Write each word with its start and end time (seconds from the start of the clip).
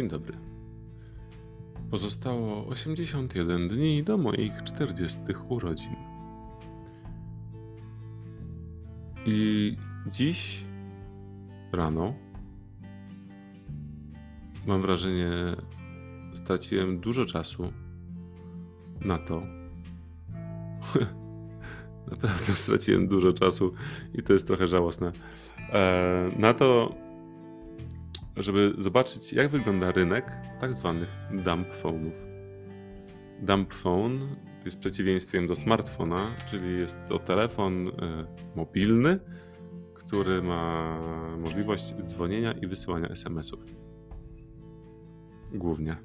Dzień 0.00 0.08
dobry. 0.08 0.38
Pozostało 1.90 2.66
81 2.66 3.68
dni 3.68 4.04
do 4.04 4.18
moich 4.18 4.62
40 4.62 5.18
urodzin. 5.48 5.96
I 9.26 9.76
dziś 10.06 10.64
rano 11.72 12.14
mam 14.66 14.82
wrażenie, 14.82 15.30
straciłem 16.34 17.00
dużo 17.00 17.26
czasu 17.26 17.72
na 19.00 19.18
to. 19.18 19.42
Naprawdę 22.10 22.52
straciłem 22.56 23.08
dużo 23.08 23.32
czasu 23.32 23.72
i 24.14 24.22
to 24.22 24.32
jest 24.32 24.46
trochę 24.46 24.68
żałosne. 24.68 25.12
E, 25.72 26.30
na 26.38 26.54
to, 26.54 26.94
żeby 28.42 28.74
zobaczyć, 28.78 29.32
jak 29.32 29.48
wygląda 29.48 29.92
rynek 29.92 30.36
tak 30.60 30.74
zwanych 30.74 31.08
dump 31.30 31.68
phone'ów. 31.82 32.12
Dump 33.42 33.74
phone 33.74 34.36
jest 34.64 34.78
przeciwieństwem 34.78 35.46
do 35.46 35.56
smartfona, 35.56 36.36
czyli 36.50 36.78
jest 36.78 36.96
to 37.08 37.18
telefon 37.18 37.88
e, 37.88 37.92
mobilny, 38.56 39.18
który 39.94 40.42
ma 40.42 40.98
możliwość 41.38 41.94
dzwonienia 42.04 42.52
i 42.52 42.66
wysyłania 42.66 43.08
SMS-ów. 43.08 43.60
Głównie. 45.52 45.96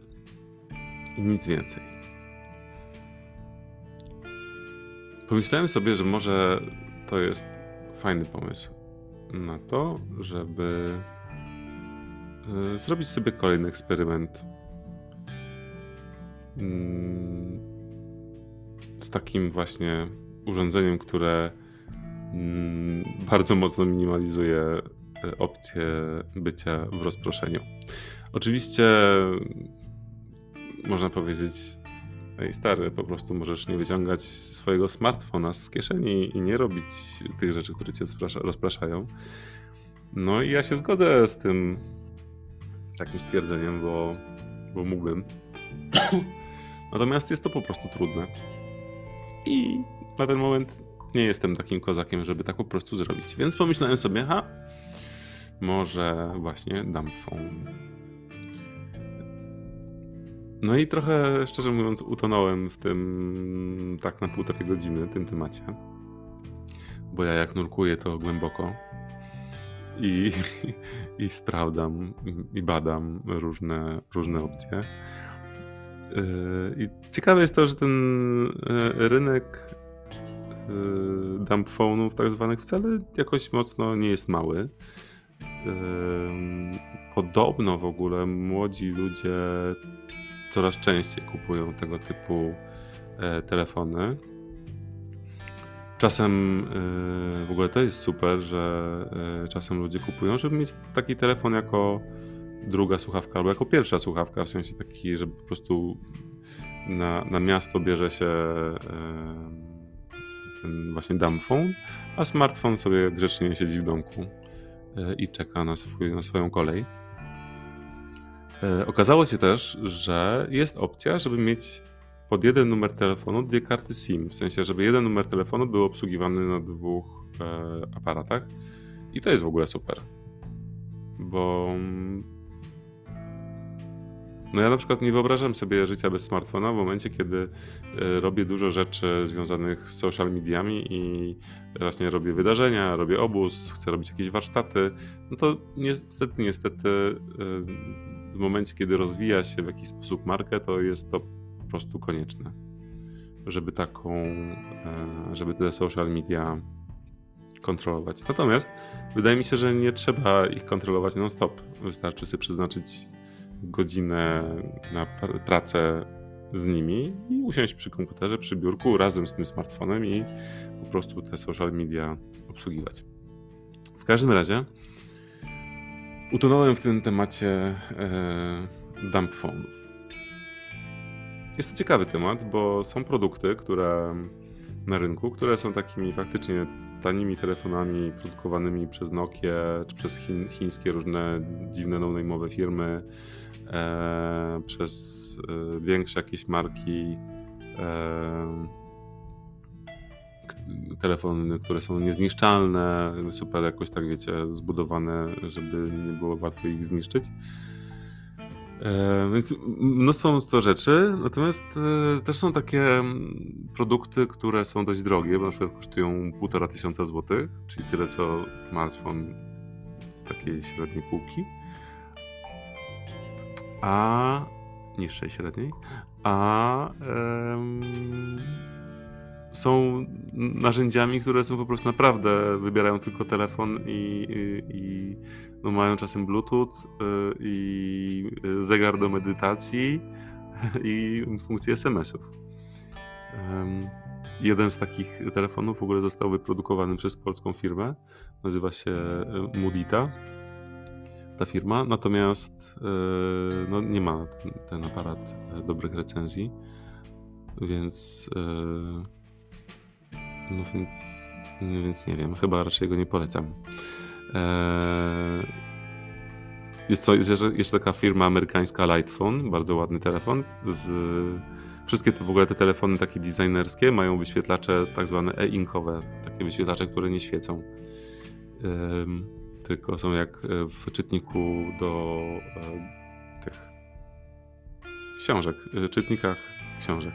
I 1.17 1.21
nic 1.21 1.47
więcej. 1.47 1.83
Pomyślałem 5.29 5.67
sobie, 5.67 5.95
że 5.95 6.03
może 6.03 6.61
to 7.07 7.19
jest 7.19 7.47
fajny 7.95 8.25
pomysł 8.25 8.73
na 9.33 9.59
to, 9.59 9.99
żeby 10.19 10.87
zrobić 12.75 13.07
sobie 13.07 13.31
kolejny 13.31 13.67
eksperyment 13.67 14.45
mm, 16.57 17.59
z 19.01 19.09
takim 19.09 19.51
właśnie 19.51 20.07
urządzeniem, 20.45 20.97
które 20.97 21.51
mm, 22.33 23.03
bardzo 23.29 23.55
mocno 23.55 23.85
minimalizuje 23.85 24.61
e, 24.61 25.37
opcję 25.37 25.85
bycia 26.35 26.85
w 26.85 27.01
rozproszeniu. 27.01 27.59
Oczywiście 28.33 28.85
można 30.87 31.09
powiedzieć, 31.09 31.53
ej 32.39 32.53
stary, 32.53 32.91
po 32.91 33.03
prostu 33.03 33.33
możesz 33.33 33.67
nie 33.67 33.77
wyciągać 33.77 34.21
swojego 34.21 34.89
smartfona 34.89 35.53
z 35.53 35.69
kieszeni 35.69 36.37
i 36.37 36.41
nie 36.41 36.57
robić 36.57 36.85
tych 37.39 37.53
rzeczy, 37.53 37.73
które 37.73 37.93
cię 37.93 38.05
rozpraszają. 38.35 39.07
No 40.13 40.41
i 40.41 40.51
ja 40.51 40.63
się 40.63 40.77
zgodzę 40.77 41.27
z 41.27 41.37
tym 41.37 41.77
takim 42.97 43.19
stwierdzeniem, 43.19 43.81
bo, 43.81 44.15
bo 44.73 44.85
mógłbym. 44.85 45.23
Natomiast 46.93 47.31
jest 47.31 47.43
to 47.43 47.49
po 47.49 47.61
prostu 47.61 47.89
trudne. 47.89 48.27
I 49.45 49.79
na 50.19 50.27
ten 50.27 50.37
moment 50.37 50.83
nie 51.15 51.23
jestem 51.23 51.55
takim 51.55 51.79
kozakiem, 51.79 52.25
żeby 52.25 52.43
tak 52.43 52.55
po 52.55 52.63
prostu 52.63 52.97
zrobić. 52.97 53.35
Więc 53.35 53.57
pomyślałem 53.57 53.97
sobie, 53.97 54.25
ha, 54.25 54.43
może 55.61 56.33
właśnie 56.39 56.83
dump 56.83 57.15
phone. 57.15 57.65
No 60.61 60.77
i 60.77 60.87
trochę, 60.87 61.47
szczerze 61.47 61.71
mówiąc, 61.71 62.01
utonąłem 62.01 62.69
w 62.69 62.77
tym 62.77 63.97
tak 64.01 64.21
na 64.21 64.27
półtorej 64.27 64.67
godziny, 64.67 65.07
tym 65.07 65.25
temacie. 65.25 65.61
Bo 67.13 67.23
ja 67.23 67.33
jak 67.33 67.55
nurkuję 67.55 67.97
to 67.97 68.17
głęboko 68.19 68.73
i, 69.99 70.31
i 71.25 71.29
sprawdzam 71.29 72.13
i 72.53 72.63
badam 72.63 73.21
różne, 73.25 74.01
różne 74.15 74.43
opcje. 74.43 74.81
Yy, 76.15 76.75
I 76.77 77.11
ciekawe 77.11 77.41
jest 77.41 77.55
to, 77.55 77.67
że 77.67 77.75
ten 77.75 77.89
yy, 78.45 79.09
rynek 79.09 79.75
yy, 80.69 81.45
dump 81.45 81.69
tak 82.15 82.29
zwanych 82.29 82.59
wcale 82.61 82.99
jakoś 83.17 83.53
mocno 83.53 83.95
nie 83.95 84.09
jest 84.09 84.29
mały. 84.29 84.69
Podobno 87.15 87.77
w 87.77 87.85
ogóle 87.85 88.25
młodzi 88.25 88.89
ludzie 88.89 89.35
coraz 90.51 90.77
częściej 90.77 91.23
kupują 91.23 91.73
tego 91.73 91.99
typu 91.99 92.53
e, 93.17 93.41
telefony. 93.41 94.17
Czasem 95.97 96.59
e, 97.43 97.45
w 97.45 97.51
ogóle 97.51 97.69
to 97.69 97.79
jest 97.79 97.99
super, 97.99 98.39
że 98.39 99.05
e, 99.43 99.47
czasem 99.47 99.79
ludzie 99.79 99.99
kupują, 99.99 100.37
żeby 100.37 100.57
mieć 100.57 100.73
taki 100.93 101.15
telefon 101.15 101.53
jako 101.53 102.01
druga 102.67 102.97
słuchawka 102.97 103.39
albo 103.39 103.49
jako 103.49 103.65
pierwsza 103.65 103.99
słuchawka, 103.99 104.45
w 104.45 104.49
sensie 104.49 104.73
taki, 104.73 105.17
żeby 105.17 105.33
po 105.33 105.43
prostu 105.43 105.97
na, 106.87 107.25
na 107.31 107.39
miasto 107.39 107.79
bierze 107.79 108.09
się 108.09 108.27
ten 110.61 110.93
właśnie 110.93 111.15
phone, 111.41 111.73
a 112.17 112.25
smartfon 112.25 112.77
sobie 112.77 113.11
grzecznie 113.11 113.55
siedzi 113.55 113.79
w 113.79 113.83
domku 113.83 114.25
i 115.17 115.27
czeka 115.27 115.63
na, 115.63 115.75
swój, 115.75 116.15
na 116.15 116.21
swoją 116.21 116.49
kolej. 116.49 116.85
Okazało 118.87 119.25
się 119.25 119.37
też, 119.37 119.77
że 119.83 120.47
jest 120.49 120.77
opcja, 120.77 121.19
żeby 121.19 121.37
mieć 121.37 121.81
pod 122.29 122.43
jeden 122.43 122.69
numer 122.69 122.93
telefonu 122.93 123.43
dwie 123.43 123.61
karty 123.61 123.93
SIM. 123.93 124.29
W 124.29 124.33
sensie, 124.33 124.63
żeby 124.63 124.83
jeden 124.83 125.03
numer 125.03 125.25
telefonu 125.25 125.67
był 125.67 125.83
obsługiwany 125.83 126.47
na 126.47 126.59
dwóch 126.59 127.05
e, 127.41 127.97
aparatach. 127.97 128.47
I 129.13 129.21
to 129.21 129.29
jest 129.29 129.43
w 129.43 129.47
ogóle 129.47 129.67
super. 129.67 130.01
Bo. 131.19 131.67
Mm, 131.69 132.23
no 134.53 134.61
ja 134.61 134.69
na 134.69 134.77
przykład 134.77 135.01
nie 135.01 135.11
wyobrażam 135.11 135.55
sobie 135.55 135.87
życia 135.87 136.09
bez 136.09 136.25
smartfona 136.25 136.71
w 136.71 136.75
momencie, 136.75 137.09
kiedy 137.09 137.37
e, 138.01 138.19
robię 138.19 138.45
dużo 138.45 138.71
rzeczy 138.71 139.27
związanych 139.27 139.89
z 139.89 139.97
social 139.97 140.31
mediami 140.31 140.93
i 140.93 141.35
właśnie 141.79 142.09
robię 142.09 142.33
wydarzenia, 142.33 142.95
robię 142.95 143.19
obóz, 143.19 143.73
chcę 143.75 143.91
robić 143.91 144.09
jakieś 144.09 144.29
warsztaty. 144.29 144.91
No 145.31 145.37
to 145.37 145.57
niestety, 145.77 146.43
niestety 146.43 146.89
w 148.33 148.37
momencie, 148.37 148.75
kiedy 148.75 148.97
rozwija 148.97 149.43
się 149.43 149.63
w 149.63 149.67
jakiś 149.67 149.87
sposób 149.87 150.25
markę, 150.25 150.59
to 150.59 150.81
jest 150.81 151.11
to 151.11 151.21
po 151.65 151.69
prostu 151.69 151.99
konieczne, 151.99 152.51
żeby 153.45 153.71
taką, 153.71 154.13
e, 154.15 154.55
żeby 155.33 155.53
te 155.53 155.71
social 155.71 156.11
media 156.11 156.61
kontrolować. 157.61 158.27
Natomiast 158.27 158.67
wydaje 159.15 159.35
mi 159.35 159.43
się, 159.43 159.57
że 159.57 159.73
nie 159.73 159.91
trzeba 159.91 160.47
ich 160.47 160.65
kontrolować 160.65 161.15
non-stop. 161.15 161.61
Wystarczy 161.81 162.25
sobie 162.25 162.41
przeznaczyć 162.41 163.07
godzinę 163.63 164.43
na 164.93 165.05
pracę 165.45 166.05
z 166.53 166.65
nimi 166.65 167.13
i 167.29 167.41
usiąść 167.41 167.73
przy 167.73 167.89
komputerze, 167.89 168.37
przy 168.37 168.55
biurku 168.55 168.97
razem 168.97 169.27
z 169.27 169.33
tym 169.33 169.45
smartfonem 169.45 170.05
i 170.05 170.23
po 170.79 170.85
prostu 170.91 171.21
te 171.21 171.37
social 171.37 171.71
media 171.71 172.17
obsługiwać. 172.49 173.05
W 173.97 174.05
każdym 174.05 174.31
razie 174.31 174.63
utonąłem 176.31 176.75
w 176.75 176.79
tym 176.79 177.01
temacie 177.01 177.75
e, 177.97 178.67
dump 179.11 179.31
phone'ów. 179.31 179.94
Jest 181.57 181.71
to 181.71 181.77
ciekawy 181.77 182.05
temat, 182.05 182.49
bo 182.51 182.83
są 182.83 183.03
produkty, 183.03 183.55
które 183.55 184.15
na 184.87 184.97
rynku, 184.97 185.31
które 185.31 185.57
są 185.57 185.73
takimi 185.73 186.13
faktycznie 186.13 186.67
tanimi 187.01 187.37
telefonami 187.37 188.11
produkowanymi 188.11 188.87
przez 188.87 189.11
Nokia 189.11 189.85
czy 189.87 189.95
przez 189.95 190.19
chińskie 190.49 190.91
różne 190.91 191.41
dziwne 191.71 191.99
no 191.99 192.49
firmy, 192.49 193.03
e, 193.67 194.61
przez 194.65 195.25
e, 195.49 195.79
większe 195.79 196.19
jakieś 196.19 196.47
marki. 196.47 197.17
E, 197.79 198.85
telefony, 201.01 201.59
które 201.59 201.81
są 201.81 201.99
niezniszczalne, 201.99 203.13
super 203.31 203.63
jakoś 203.63 203.89
tak 203.89 204.07
wiecie, 204.07 204.31
zbudowane, 204.51 205.27
żeby 205.43 205.91
nie 206.07 206.13
było 206.13 206.37
łatwo 206.41 206.67
ich 206.67 206.85
zniszczyć. 206.85 207.23
E, 208.81 209.29
więc 209.33 209.53
mnóstwo, 209.77 210.31
mnóstwo 210.31 210.61
rzeczy, 210.61 211.17
natomiast 211.23 211.63
e, 212.17 212.21
też 212.21 212.37
są 212.37 212.53
takie 212.53 212.83
produkty, 213.73 214.27
które 214.27 214.65
są 214.65 214.85
dość 214.85 215.01
drogie, 215.01 215.39
bo 215.39 215.45
na 215.45 215.51
przykład 215.51 215.73
kosztują 215.73 216.31
półtora 216.39 216.67
tysiąca 216.67 217.05
złotych, 217.05 217.49
czyli 217.67 217.85
tyle 217.85 218.07
co 218.07 218.45
smartfon 218.69 219.33
z 220.15 220.23
takiej 220.23 220.63
średniej 220.63 221.03
półki, 221.09 221.45
a 223.81 224.45
niższej 224.97 225.29
średniej, 225.29 225.71
a 226.23 226.89
są 229.55 230.05
narzędziami, 230.33 231.21
które 231.21 231.43
są 231.43 231.57
po 231.57 231.65
prostu 231.65 231.85
naprawdę, 231.87 232.59
wybierają 232.59 232.99
tylko 232.99 233.25
telefon 233.25 233.79
i, 233.85 234.27
i, 234.29 234.77
i 234.77 235.15
no 235.63 235.71
mają 235.71 235.95
czasem 235.95 236.25
Bluetooth 236.25 236.69
y, 236.69 237.35
i 237.39 238.29
zegar 238.61 238.99
do 238.99 239.09
medytacji 239.09 240.01
i 240.83 241.25
funkcję 241.47 241.73
SMS-ów. 241.73 242.21
Jeden 244.41 244.71
z 244.71 244.77
takich 244.77 245.21
telefonów 245.33 245.79
w 245.79 245.83
ogóle 245.83 246.01
został 246.01 246.29
wyprodukowany 246.29 246.95
przez 246.95 247.17
polską 247.17 247.53
firmę. 247.53 247.95
Nazywa 248.43 248.71
się 248.71 248.91
y, 249.55 249.57
Mudita. 249.57 250.07
ta 251.37 251.45
firma, 251.45 251.83
natomiast 251.83 252.75
e, 252.81 253.69
no, 253.69 253.81
nie 253.81 254.01
ma 254.01 254.25
ten, 254.25 254.51
ten 254.69 254.85
aparat 254.85 255.35
e, 255.53 255.63
dobrych 255.63 255.93
recenzji, 255.93 256.51
więc 257.61 258.29
e, 258.35 258.39
no 260.51 260.63
więc, 260.73 261.25
no 261.61 261.81
więc 261.81 262.07
nie 262.07 262.15
wiem, 262.15 262.35
chyba 262.35 262.63
raczej 262.63 262.89
go 262.89 262.95
nie 262.95 263.05
polecam. 263.05 263.53
Jest, 266.89 267.03
co, 267.03 267.15
jest 267.15 267.29
jeszcze 267.55 267.79
taka 267.79 267.93
firma 267.93 268.25
amerykańska 268.25 268.85
Lightphone, 268.95 269.51
bardzo 269.51 269.75
ładny 269.75 269.99
telefon. 269.99 270.43
Z, 270.67 270.89
wszystkie 271.87 272.11
te 272.11 272.23
w 272.23 272.29
ogóle 272.29 272.45
te 272.45 272.55
telefony 272.55 272.97
takie 272.97 273.19
designerskie 273.19 273.91
mają 273.91 274.17
wyświetlacze 274.17 274.87
tak 274.95 275.07
zwane 275.07 275.37
e-inkowe, 275.37 276.01
takie 276.23 276.45
wyświetlacze, 276.45 276.87
które 276.87 277.09
nie 277.09 277.19
świecą 277.19 277.61
tylko 279.67 279.97
są 279.97 280.13
jak 280.13 280.29
e, 280.29 280.69
w 280.69 280.91
czytniku 280.91 281.65
do 281.79 282.21
e, 282.55 283.43
tych 283.43 283.61
książek, 285.19 285.55
e, 285.85 285.89
czytnikach 285.89 286.37
książek. 286.79 287.13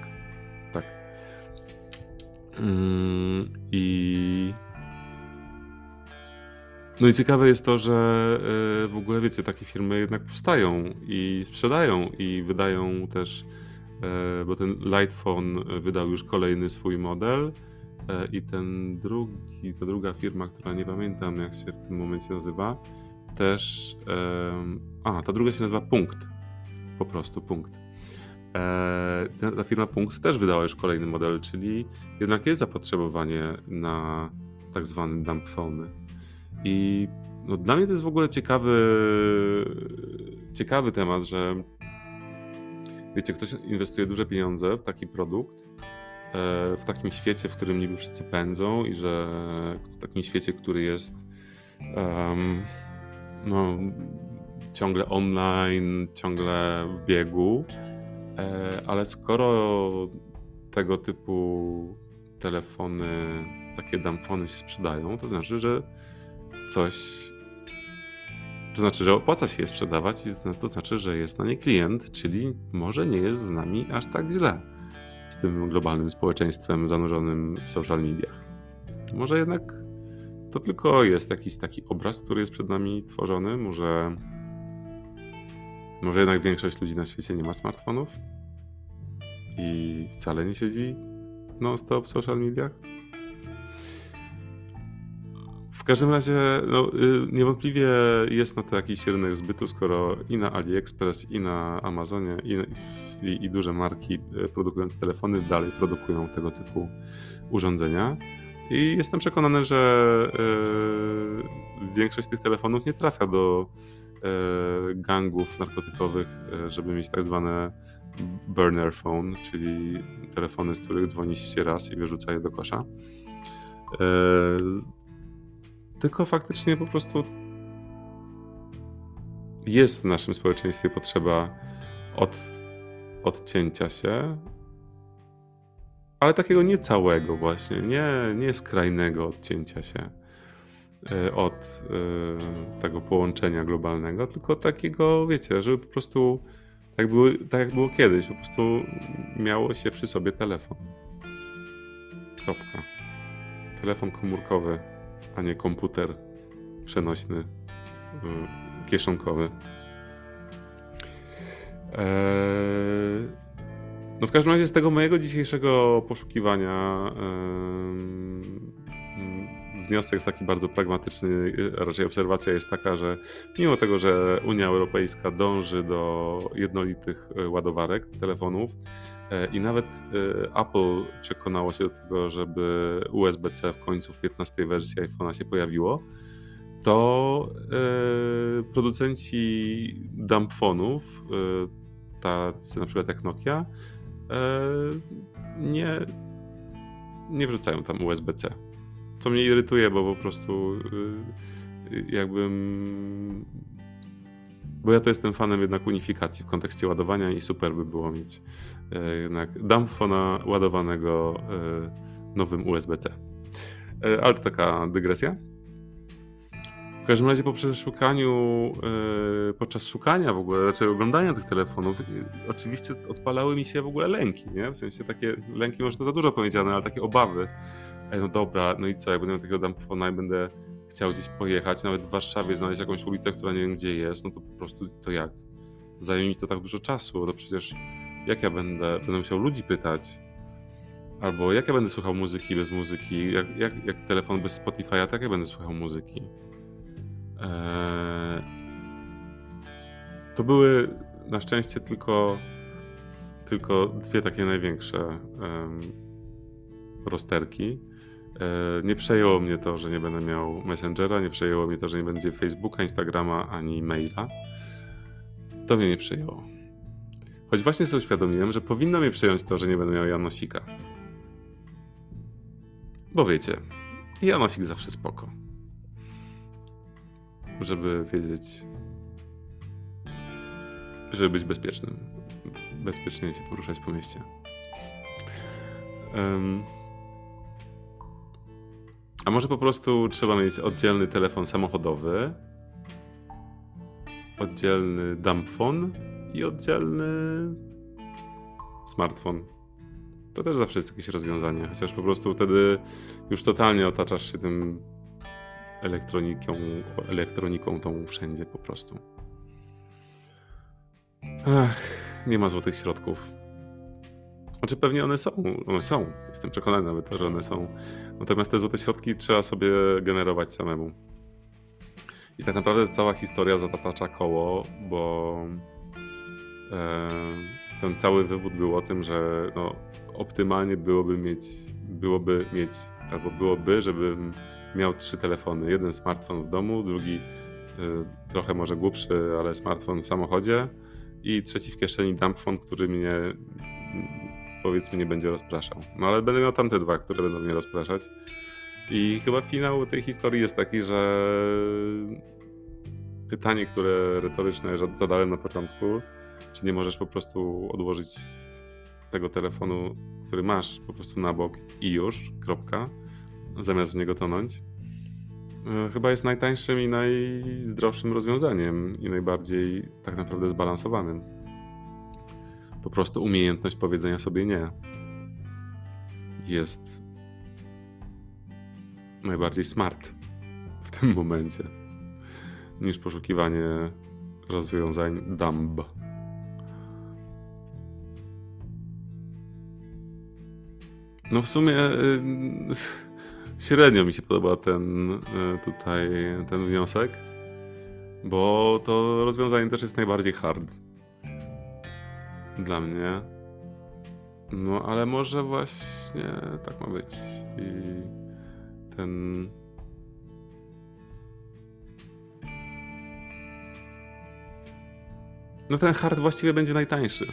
Mm, 2.60 3.48
I 3.72 4.54
no 7.00 7.08
i 7.08 7.14
ciekawe 7.14 7.48
jest 7.48 7.64
to, 7.64 7.78
że 7.78 8.38
w 8.88 8.96
ogóle 8.96 9.20
wiecie, 9.20 9.42
takie 9.42 9.64
firmy 9.64 9.98
jednak 9.98 10.22
powstają 10.22 10.84
i 11.06 11.42
sprzedają 11.44 12.10
i 12.18 12.42
wydają 12.46 13.06
też, 13.06 13.44
bo 14.46 14.56
ten 14.56 14.68
Lightphone 14.68 15.64
wydał 15.80 16.10
już 16.10 16.24
kolejny 16.24 16.70
swój 16.70 16.98
model 16.98 17.52
E, 18.10 18.28
I 18.32 18.42
ten 18.42 18.98
drugi, 18.98 19.74
ta 19.80 19.86
druga 19.86 20.12
firma, 20.12 20.48
która 20.48 20.72
nie 20.72 20.84
pamiętam 20.84 21.36
jak 21.36 21.54
się 21.54 21.72
w 21.72 21.88
tym 21.88 21.98
momencie 21.98 22.34
nazywa, 22.34 22.76
też. 23.36 23.96
A, 25.04 25.22
ta 25.22 25.32
druga 25.32 25.52
się 25.52 25.60
nazywa 25.60 25.80
Punkt. 25.80 26.18
Po 26.98 27.04
prostu 27.04 27.40
Punkt. 27.40 27.79
E, 28.56 29.28
ta 29.56 29.64
firma 29.64 29.86
Punkt 29.86 30.22
też 30.22 30.38
wydała 30.38 30.62
już 30.62 30.76
kolejny 30.76 31.06
model, 31.06 31.40
czyli 31.40 31.84
jednak 32.20 32.46
jest 32.46 32.58
zapotrzebowanie 32.58 33.42
na 33.68 34.30
tak 34.74 34.86
zwane 34.86 35.22
dump 35.22 35.48
phony. 35.48 35.86
I 36.64 37.08
no, 37.46 37.56
dla 37.56 37.76
mnie 37.76 37.86
to 37.86 37.92
jest 37.92 38.02
w 38.02 38.06
ogóle 38.06 38.28
ciekawy, 38.28 38.74
ciekawy 40.52 40.92
temat, 40.92 41.22
że 41.22 41.62
wiecie, 43.16 43.32
ktoś 43.32 43.52
inwestuje 43.52 44.06
duże 44.06 44.26
pieniądze 44.26 44.76
w 44.76 44.82
taki 44.82 45.06
produkt, 45.06 45.70
E, 46.34 46.76
w 46.76 46.84
takim 46.84 47.10
świecie, 47.10 47.48
w 47.48 47.56
którym 47.56 47.80
niby 47.80 47.96
wszyscy 47.96 48.24
pędzą 48.24 48.84
i 48.84 48.94
że 48.94 49.26
w 49.90 49.96
takim 49.96 50.22
świecie, 50.22 50.52
który 50.52 50.82
jest 50.82 51.14
um, 51.96 52.62
no, 53.46 53.78
ciągle 54.72 55.08
online, 55.08 56.08
ciągle 56.14 56.86
w 56.88 57.06
biegu, 57.06 57.64
ale 58.86 59.06
skoro 59.06 60.08
tego 60.70 60.98
typu 60.98 61.96
telefony, 62.38 63.44
takie 63.76 63.98
dampfony 63.98 64.48
się 64.48 64.58
sprzedają, 64.58 65.18
to 65.18 65.28
znaczy, 65.28 65.58
że 65.58 65.82
coś 66.70 66.94
to 68.74 68.80
znaczy, 68.80 69.04
że 69.04 69.14
opłaca 69.14 69.48
się 69.48 69.62
je 69.62 69.68
sprzedawać 69.68 70.26
i 70.26 70.30
to 70.60 70.68
znaczy, 70.68 70.98
że 70.98 71.16
jest 71.16 71.38
na 71.38 71.44
nie 71.44 71.56
klient, 71.56 72.10
czyli 72.10 72.52
może 72.72 73.06
nie 73.06 73.18
jest 73.18 73.42
z 73.42 73.50
nami 73.50 73.86
aż 73.92 74.06
tak 74.06 74.30
źle 74.30 74.60
z 75.30 75.36
tym 75.36 75.68
globalnym 75.68 76.10
społeczeństwem 76.10 76.88
zanurzonym 76.88 77.58
w 77.66 77.70
social 77.70 78.02
mediach. 78.02 78.44
Może 79.14 79.38
jednak 79.38 79.62
to 80.52 80.60
tylko 80.60 81.04
jest 81.04 81.30
jakiś 81.30 81.56
taki 81.56 81.84
obraz, 81.88 82.22
który 82.22 82.40
jest 82.40 82.52
przed 82.52 82.68
nami 82.68 83.04
tworzony. 83.04 83.56
Może, 83.56 84.16
może 86.02 86.20
jednak 86.20 86.42
większość 86.42 86.80
ludzi 86.80 86.96
na 86.96 87.06
świecie 87.06 87.34
nie 87.34 87.42
ma 87.42 87.54
smartfonów 87.54 88.08
i 89.58 90.08
wcale 90.12 90.44
nie 90.44 90.54
siedzi 90.54 90.96
non-stop 91.60 92.06
w 92.06 92.08
social 92.08 92.38
mediach. 92.38 92.72
W 95.72 95.84
każdym 95.84 96.10
razie, 96.10 96.32
no, 96.66 96.88
y, 96.88 97.32
niewątpliwie 97.32 97.88
jest 98.30 98.56
na 98.56 98.62
to 98.62 98.76
jakiś 98.76 99.06
rynek 99.06 99.36
zbytu, 99.36 99.68
skoro 99.68 100.16
i 100.28 100.36
na 100.36 100.52
AliExpress, 100.52 101.30
i 101.30 101.40
na 101.40 101.82
Amazonie, 101.82 102.36
i, 102.44 102.56
i, 103.26 103.44
i 103.44 103.50
duże 103.50 103.72
marki 103.72 104.18
y, 104.44 104.48
produkujące 104.48 104.98
telefony 104.98 105.42
dalej 105.42 105.72
produkują 105.72 106.28
tego 106.28 106.50
typu 106.50 106.88
urządzenia. 107.50 108.16
I 108.70 108.96
jestem 108.96 109.20
przekonany, 109.20 109.64
że 109.64 110.30
y, 111.90 111.94
większość 111.96 112.28
tych 112.28 112.40
telefonów 112.40 112.86
nie 112.86 112.92
trafia 112.92 113.26
do 113.26 113.66
gangów 114.94 115.58
narkotykowych, 115.58 116.28
y, 116.66 116.70
żeby 116.70 116.92
mieć 116.92 117.08
tak 117.08 117.22
zwane 117.22 117.72
burner 118.48 118.94
phone, 118.94 119.36
czyli 119.42 120.02
telefony, 120.34 120.74
z 120.74 120.80
których 120.80 121.06
dzwoni 121.06 121.36
się 121.36 121.64
raz 121.64 121.92
i 121.92 121.96
wyrzuca 121.96 122.32
je 122.32 122.40
do 122.40 122.50
kosza. 122.50 122.84
Y, 123.94 123.96
tylko 126.00 126.26
faktycznie 126.26 126.76
po 126.76 126.86
prostu 126.86 127.24
jest 129.66 130.02
w 130.02 130.04
naszym 130.04 130.34
społeczeństwie 130.34 130.90
potrzeba 130.90 131.54
od, 132.16 132.36
odcięcia 133.24 133.88
się, 133.88 134.36
ale 136.20 136.34
takiego 136.34 136.62
nie 136.62 136.78
całego 136.78 137.36
właśnie, 137.36 137.80
nie, 137.80 138.04
nie 138.36 138.54
skrajnego 138.54 139.28
odcięcia 139.28 139.82
się 139.82 139.98
e, 139.98 140.19
od 141.34 141.82
y, 142.78 142.80
tego 142.80 143.00
połączenia 143.00 143.64
globalnego, 143.64 144.26
tylko 144.26 144.56
takiego, 144.56 145.26
wiecie, 145.26 145.62
żeby 145.62 145.78
po 145.78 145.92
prostu 145.92 146.42
tak, 146.96 147.08
było, 147.08 147.26
tak 147.50 147.60
jak 147.60 147.74
było 147.74 147.88
kiedyś, 147.88 148.26
po 148.26 148.34
prostu 148.34 148.62
miało 149.36 149.74
się 149.74 149.90
przy 149.90 150.06
sobie 150.06 150.32
telefon. 150.32 150.78
Kropka. 152.44 152.82
Telefon 153.80 154.10
komórkowy 154.10 154.78
a 155.36 155.42
nie 155.42 155.54
komputer 155.54 156.14
przenośny, 156.84 157.38
y, 157.38 157.44
kieszonkowy. 158.86 159.50
Eee, 161.92 163.28
no 164.20 164.26
w 164.26 164.30
każdym 164.30 164.52
razie 164.52 164.66
z 164.66 164.72
tego 164.72 164.90
mojego 164.90 165.18
dzisiejszego 165.18 166.02
poszukiwania 166.08 166.98
wniosek 169.90 170.22
taki 170.22 170.44
bardzo 170.44 170.68
pragmatyczny, 170.68 171.52
raczej 171.72 172.06
obserwacja 172.06 172.52
jest 172.52 172.70
taka, 172.70 172.96
że 172.96 173.16
mimo 173.58 173.76
tego, 173.76 173.98
że 173.98 174.40
Unia 174.46 174.66
Europejska 174.66 175.30
dąży 175.30 175.82
do 175.82 176.38
jednolitych 176.54 177.28
e, 177.36 177.48
ładowarek 177.48 178.06
telefonów 178.20 178.70
e, 179.30 179.46
i 179.46 179.60
nawet 179.60 179.86
Apple 180.56 181.04
przekonało 181.22 181.72
się 181.72 181.84
do 181.84 181.90
tego, 181.90 182.30
żeby 182.30 183.00
USB-C 183.12 183.72
w 183.72 183.84
końcu 183.84 184.12
w 184.12 184.18
15 184.18 184.66
wersji 184.66 185.02
iPhone'a 185.02 185.38
się 185.38 185.44
pojawiło, 185.44 186.02
to 186.82 187.48
producenci 188.72 189.94
dumpfonów, 190.12 191.24
tacy 192.20 192.80
na 192.80 192.86
przykład 192.86 193.08
jak 193.08 193.24
Nokia, 193.24 193.66
nie, 195.58 195.98
nie 197.30 197.46
wrzucają 197.46 197.82
tam 197.82 198.04
USB-C 198.04 198.69
co 199.20 199.30
mnie 199.30 199.44
irytuje, 199.44 199.90
bo 199.90 200.14
po 200.14 200.22
prostu 200.22 200.74
y, 201.92 202.04
jakbym. 202.08 203.44
Bo 204.64 204.92
ja 204.92 205.00
to 205.00 205.08
jestem 205.08 205.32
fanem 205.32 205.60
jednak 205.60 205.86
unifikacji 205.86 206.44
w 206.44 206.48
kontekście 206.48 206.88
ładowania 206.88 207.30
i 207.30 207.40
super 207.40 207.74
by 207.74 207.84
było 207.84 208.12
mieć 208.12 208.42
e, 208.92 209.16
jednak 209.16 209.62
dumpfona 209.62 210.38
ładowanego 210.46 211.40
nowym 212.34 212.68
USB-C. 212.68 213.10
Ale 214.22 214.34
to 214.34 214.40
taka 214.40 214.86
dygresja. 214.86 215.36
W 217.02 217.06
każdym 217.06 217.28
razie 217.28 217.42
po 217.42 217.52
przeszukaniu, 217.52 218.72
podczas 219.58 219.86
szukania 219.86 220.32
w 220.32 220.36
ogóle, 220.36 220.64
raczej 220.64 220.88
oglądania 220.88 221.34
tych 221.34 221.44
telefonów, 221.44 222.02
oczywiście 222.48 222.94
odpalały 223.08 223.56
mi 223.56 223.64
się 223.64 223.82
w 223.82 223.86
ogóle 223.86 224.08
lęki, 224.08 224.44
nie? 224.54 224.70
W 224.70 224.76
sensie 224.76 225.04
takie 225.04 225.36
lęki, 225.54 225.82
może 225.82 225.98
to 225.98 226.04
za 226.04 226.12
dużo 226.12 226.32
powiedziane, 226.32 226.72
ale 226.72 226.82
takie 226.82 227.02
obawy 227.02 227.48
no 228.18 228.28
dobra, 228.28 228.76
no 228.78 228.86
i 228.86 228.94
co, 228.94 229.10
jak 229.10 229.20
będę 229.20 229.32
miał 229.32 229.40
takiego 229.40 229.58
dumpfona 229.58 230.08
i 230.08 230.12
będę 230.12 230.50
chciał 230.88 231.12
gdzieś 231.12 231.28
pojechać, 231.28 231.82
nawet 231.82 232.02
w 232.02 232.10
Warszawie 232.10 232.54
znaleźć 232.54 232.80
jakąś 232.80 233.04
ulicę, 233.04 233.32
która 233.32 233.52
nie 233.52 233.60
wiem 233.60 233.74
gdzie 233.74 233.94
jest, 233.94 234.24
no 234.24 234.30
to 234.30 234.40
po 234.40 234.58
prostu 234.58 234.88
to 234.88 235.10
jak? 235.10 235.30
Zajmie 235.98 236.28
mi 236.28 236.36
to 236.36 236.46
tak 236.46 236.60
dużo 236.60 236.78
czasu, 236.78 237.26
no 237.26 237.32
przecież 237.32 237.74
jak 238.26 238.42
ja 238.42 238.50
będę, 238.50 238.98
będę 238.98 239.18
musiał 239.18 239.38
ludzi 239.38 239.62
pytać, 239.62 240.20
albo 241.20 241.52
jak 241.52 241.68
ja 241.68 241.74
będę 241.74 241.90
słuchał 241.90 242.14
muzyki 242.14 242.56
bez 242.56 242.70
muzyki, 242.70 243.32
jak, 243.32 243.56
jak, 243.56 243.86
jak 243.86 244.06
telefon 244.08 244.40
bez 244.40 244.60
Spotify'a, 244.60 245.06
tak 245.06 245.22
ja 245.22 245.28
będę 245.28 245.46
słuchał 245.46 245.72
muzyki. 245.72 246.22
Eee... 247.40 248.60
To 250.34 250.44
były 250.44 250.88
na 251.26 251.40
szczęście 251.40 251.80
tylko, 251.80 252.38
tylko 253.48 253.86
dwie 253.86 254.22
takie 254.22 254.44
największe 254.44 254.98
um, 255.06 255.80
rozterki. 257.06 257.78
E, 258.40 258.82
nie 258.84 258.96
przejęło 258.96 259.40
mnie 259.40 259.58
to, 259.58 259.78
że 259.78 259.90
nie 259.90 260.00
będę 260.00 260.26
miał 260.26 260.62
Messengera, 260.64 261.20
nie 261.20 261.30
przejęło 261.30 261.66
mnie 261.66 261.76
to, 261.76 261.88
że 261.88 261.96
nie 261.96 262.04
będzie 262.04 262.32
Facebooka, 262.32 262.82
Instagrama 262.82 263.48
ani 263.48 263.82
maila. 263.82 264.28
To 265.66 265.76
mnie 265.76 265.88
nie 265.88 265.96
przejęło. 265.96 266.42
Choć 267.50 267.62
właśnie 267.62 267.86
sobie 267.86 267.98
uświadomiłem, 267.98 268.52
że 268.52 268.60
powinno 268.60 269.00
mnie 269.00 269.10
przejąć 269.10 269.42
to, 269.42 269.58
że 269.58 269.68
nie 269.68 269.76
będę 269.76 269.94
miał 269.94 270.06
Janosika. 270.06 270.60
Bo 273.14 273.24
wiecie, 273.24 273.56
Janosik 274.22 274.64
zawsze 274.64 274.90
spoko. 274.90 275.30
Żeby 277.60 278.04
wiedzieć, 278.12 278.42
żeby 281.12 281.30
być 281.30 281.44
bezpiecznym. 281.44 281.96
Bezpiecznie 282.84 283.34
się 283.34 283.42
poruszać 283.50 283.80
po 283.80 283.92
mieście. 283.92 284.22
Um, 286.14 286.62
a 289.24 289.30
może 289.30 289.48
po 289.48 289.58
prostu 289.58 290.08
trzeba 290.08 290.36
mieć 290.36 290.58
oddzielny 290.58 291.06
telefon 291.06 291.46
samochodowy, 291.46 292.32
oddzielny 294.38 295.16
dumbphone 295.16 295.90
i 296.34 296.44
oddzielny 296.44 297.04
smartfon. 298.86 299.44
To 300.34 300.42
też 300.42 300.56
zawsze 300.56 300.78
jest 300.78 300.90
jakieś 300.90 301.08
rozwiązanie, 301.08 301.68
chociaż 301.68 301.92
po 301.92 302.02
prostu 302.02 302.34
wtedy 302.34 302.78
już 303.30 303.42
totalnie 303.42 303.88
otaczasz 303.88 304.32
się 304.32 304.38
tym 304.38 304.82
elektroniką, 305.82 306.54
elektroniką 307.08 307.80
tą 307.80 308.06
wszędzie 308.06 308.46
po 308.46 308.58
prostu. 308.58 308.98
Ach, 311.46 311.80
nie 312.26 312.38
ma 312.38 312.48
złotych 312.48 312.76
środków. 312.76 313.39
Znaczy 314.60 314.76
pewnie 314.76 315.04
one 315.04 315.18
są, 315.18 315.30
one 315.66 315.82
są. 315.82 316.12
Jestem 316.28 316.50
przekonany 316.50 316.82
nawet, 316.82 317.10
że 317.18 317.26
one 317.26 317.42
są. 317.42 317.68
Natomiast 318.18 318.50
te 318.50 318.58
złote 318.58 318.78
środki 318.78 319.16
trzeba 319.16 319.42
sobie 319.42 319.68
generować 320.02 320.54
samemu. 320.54 320.92
I 322.38 322.44
tak 322.44 322.54
naprawdę 322.54 322.88
cała 322.88 323.12
historia 323.12 323.58
zatacza 323.58 324.08
koło, 324.08 324.62
bo 324.90 325.46
e, 326.72 327.10
ten 327.80 327.96
cały 327.98 328.24
wywód 328.24 328.52
był 328.52 328.76
o 328.76 328.82
tym, 328.82 329.02
że 329.02 329.50
no, 329.56 329.76
optymalnie 330.14 330.76
byłoby 330.76 331.18
mieć, 331.18 331.46
byłoby 331.74 332.46
mieć, 332.52 332.70
albo 333.10 333.30
byłoby, 333.30 333.82
żebym 333.82 334.32
miał 334.74 334.94
trzy 334.94 335.16
telefony. 335.16 335.70
Jeden 335.70 335.92
smartfon 335.92 336.42
w 336.42 336.48
domu, 336.48 336.82
drugi 336.82 337.14
y, 337.14 337.20
trochę 338.32 338.54
może 338.54 338.76
głupszy, 338.76 339.30
ale 339.40 339.54
smartfon 339.54 340.02
w 340.02 340.06
samochodzie 340.06 340.68
i 341.22 341.42
trzeci 341.42 341.72
w 341.72 341.76
kieszeni 341.76 342.14
dumbphone, 342.14 342.58
który 342.58 342.88
mnie 342.88 343.12
powiedzmy 344.62 344.98
nie 344.98 345.06
będzie 345.06 345.30
rozpraszał. 345.30 345.80
No 345.98 346.06
ale 346.06 346.22
będę 346.22 346.40
miał 346.40 346.52
tamte 346.52 346.78
dwa, 346.78 346.98
które 346.98 347.22
będą 347.22 347.40
mnie 347.40 347.54
rozpraszać. 347.54 348.10
I 348.90 349.20
chyba 349.24 349.40
finał 349.40 349.86
tej 349.86 350.02
historii 350.02 350.40
jest 350.40 350.56
taki, 350.56 350.82
że 350.82 351.26
pytanie, 353.28 353.66
które 353.66 354.20
retoryczne 354.20 354.70
zadałem 354.96 355.30
na 355.30 355.36
początku, 355.36 356.00
czy 356.52 356.66
nie 356.66 356.72
możesz 356.72 356.96
po 356.96 357.06
prostu 357.06 357.68
odłożyć 357.72 358.20
tego 359.10 359.28
telefonu, 359.28 359.94
który 360.26 360.42
masz 360.42 360.80
po 360.86 360.92
prostu 360.92 361.20
na 361.20 361.32
bok 361.32 361.58
i 361.80 361.92
już, 361.92 362.32
kropka, 362.40 362.90
zamiast 363.60 363.92
w 363.92 363.96
niego 363.96 364.14
tonąć, 364.14 364.62
e, 365.86 365.90
chyba 365.92 366.10
jest 366.10 366.24
najtańszym 366.24 366.80
i 366.80 366.88
najzdrowszym 366.88 368.12
rozwiązaniem 368.12 368.96
i 369.00 369.10
najbardziej 369.10 369.88
tak 370.02 370.16
naprawdę 370.16 370.48
zbalansowanym. 370.48 371.39
Po 372.82 372.90
prostu 372.90 373.24
umiejętność 373.24 373.76
powiedzenia 373.76 374.18
sobie 374.18 374.46
nie 374.46 374.70
jest 376.46 376.80
najbardziej 379.22 379.64
smart 379.64 380.14
w 380.82 380.90
tym 380.90 381.14
momencie 381.14 381.64
niż 382.80 382.98
poszukiwanie 382.98 383.64
rozwiązań 384.48 385.36
dumb. 385.36 385.80
No 391.32 391.42
w 391.42 391.48
sumie 391.48 391.76
y, 391.76 392.20
średnio 393.58 394.04
mi 394.04 394.12
się 394.12 394.22
podoba 394.22 394.56
ten 394.56 395.10
y, 395.12 395.18
tutaj 395.64 396.08
ten 396.48 396.66
wniosek, 396.66 397.12
bo 398.24 398.80
to 398.84 399.24
rozwiązanie 399.24 399.70
też 399.70 399.82
jest 399.82 399.96
najbardziej 399.96 400.32
hard 400.32 400.89
dla 402.64 402.80
mnie. 402.80 403.20
No 404.52 404.82
ale 404.82 405.06
może 405.06 405.42
właśnie 405.42 406.30
tak 406.64 406.80
ma 406.80 406.86
być. 406.86 407.16
I 407.58 408.02
ten 408.96 409.48
No 415.70 415.78
ten 415.78 415.94
hard 415.94 416.18
właściwie 416.18 416.54
będzie 416.54 416.74
najtańszy. 416.74 417.32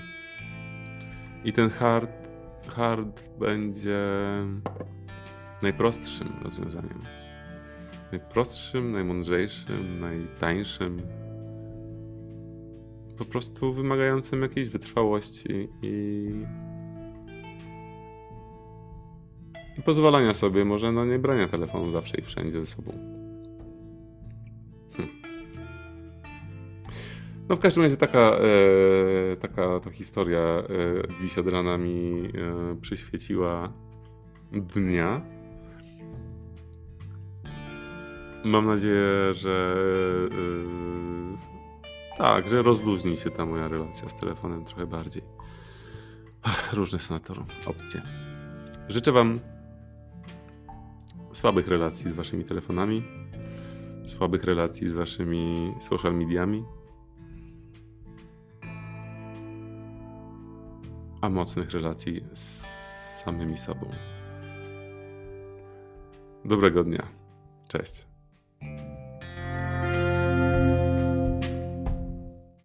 I 1.44 1.54
ten 1.54 1.70
hard 1.70 2.28
hard 2.68 3.24
będzie 3.40 4.00
najprostszym 5.62 6.28
rozwiązaniem. 6.42 7.04
Najprostszym, 8.12 8.92
najmądrzejszym, 8.92 10.00
najtańszym. 10.00 11.02
Po 13.18 13.26
prostu 13.26 13.74
wymagającym 13.74 14.42
jakiejś 14.42 14.70
wytrwałości 14.70 15.70
i, 15.82 16.32
i 19.78 19.82
pozwalania 19.82 20.34
sobie 20.34 20.66
może 20.66 20.92
na 20.92 21.06
nie 21.06 21.20
brania 21.20 21.48
telefonu 21.48 21.92
zawsze 21.92 22.18
i 22.18 22.22
wszędzie 22.22 22.60
ze 22.60 22.66
sobą. 22.66 23.18
No 27.50 27.56
w 27.56 27.60
każdym 27.60 27.84
razie 27.84 27.98
taka, 27.98 28.20
e, 28.20 29.36
taka 29.36 29.80
to 29.80 29.92
historia 29.92 30.40
e, 30.40 30.64
dziś 31.20 31.38
od 31.38 31.48
rana 31.48 31.78
mi 31.78 32.26
e, 32.26 32.76
przyświeciła 32.82 33.74
dnia. 34.52 35.22
Mam 38.46 38.66
nadzieję, 38.66 39.34
że 39.34 39.76
e, 40.32 41.57
tak, 42.18 42.50
że 42.50 42.62
rozluźni 42.62 43.18
się 43.18 43.30
ta 43.30 43.46
moja 43.46 43.68
relacja 43.68 44.10
z 44.10 44.16
telefonem 44.16 44.66
trochę 44.66 44.88
bardziej. 44.88 45.24
Ach, 46.42 46.74
różne 46.74 47.00
są 47.00 47.20
to 47.20 47.34
opcje. 47.66 48.02
Życzę 48.90 49.12
Wam 49.12 49.40
słabych 51.34 51.68
relacji 51.68 52.12
z 52.12 52.14
Waszymi 52.14 52.44
telefonami, 52.44 53.04
słabych 54.06 54.44
relacji 54.44 54.90
z 54.90 54.94
Waszymi 54.94 55.74
social 55.80 56.16
mediami 56.16 56.64
a 61.22 61.30
mocnych 61.30 61.72
relacji 61.72 62.26
z 62.34 62.64
samymi 63.26 63.58
sobą. 63.58 63.92
Dobrego 66.46 66.84
dnia. 66.84 67.08
Cześć. 67.68 68.17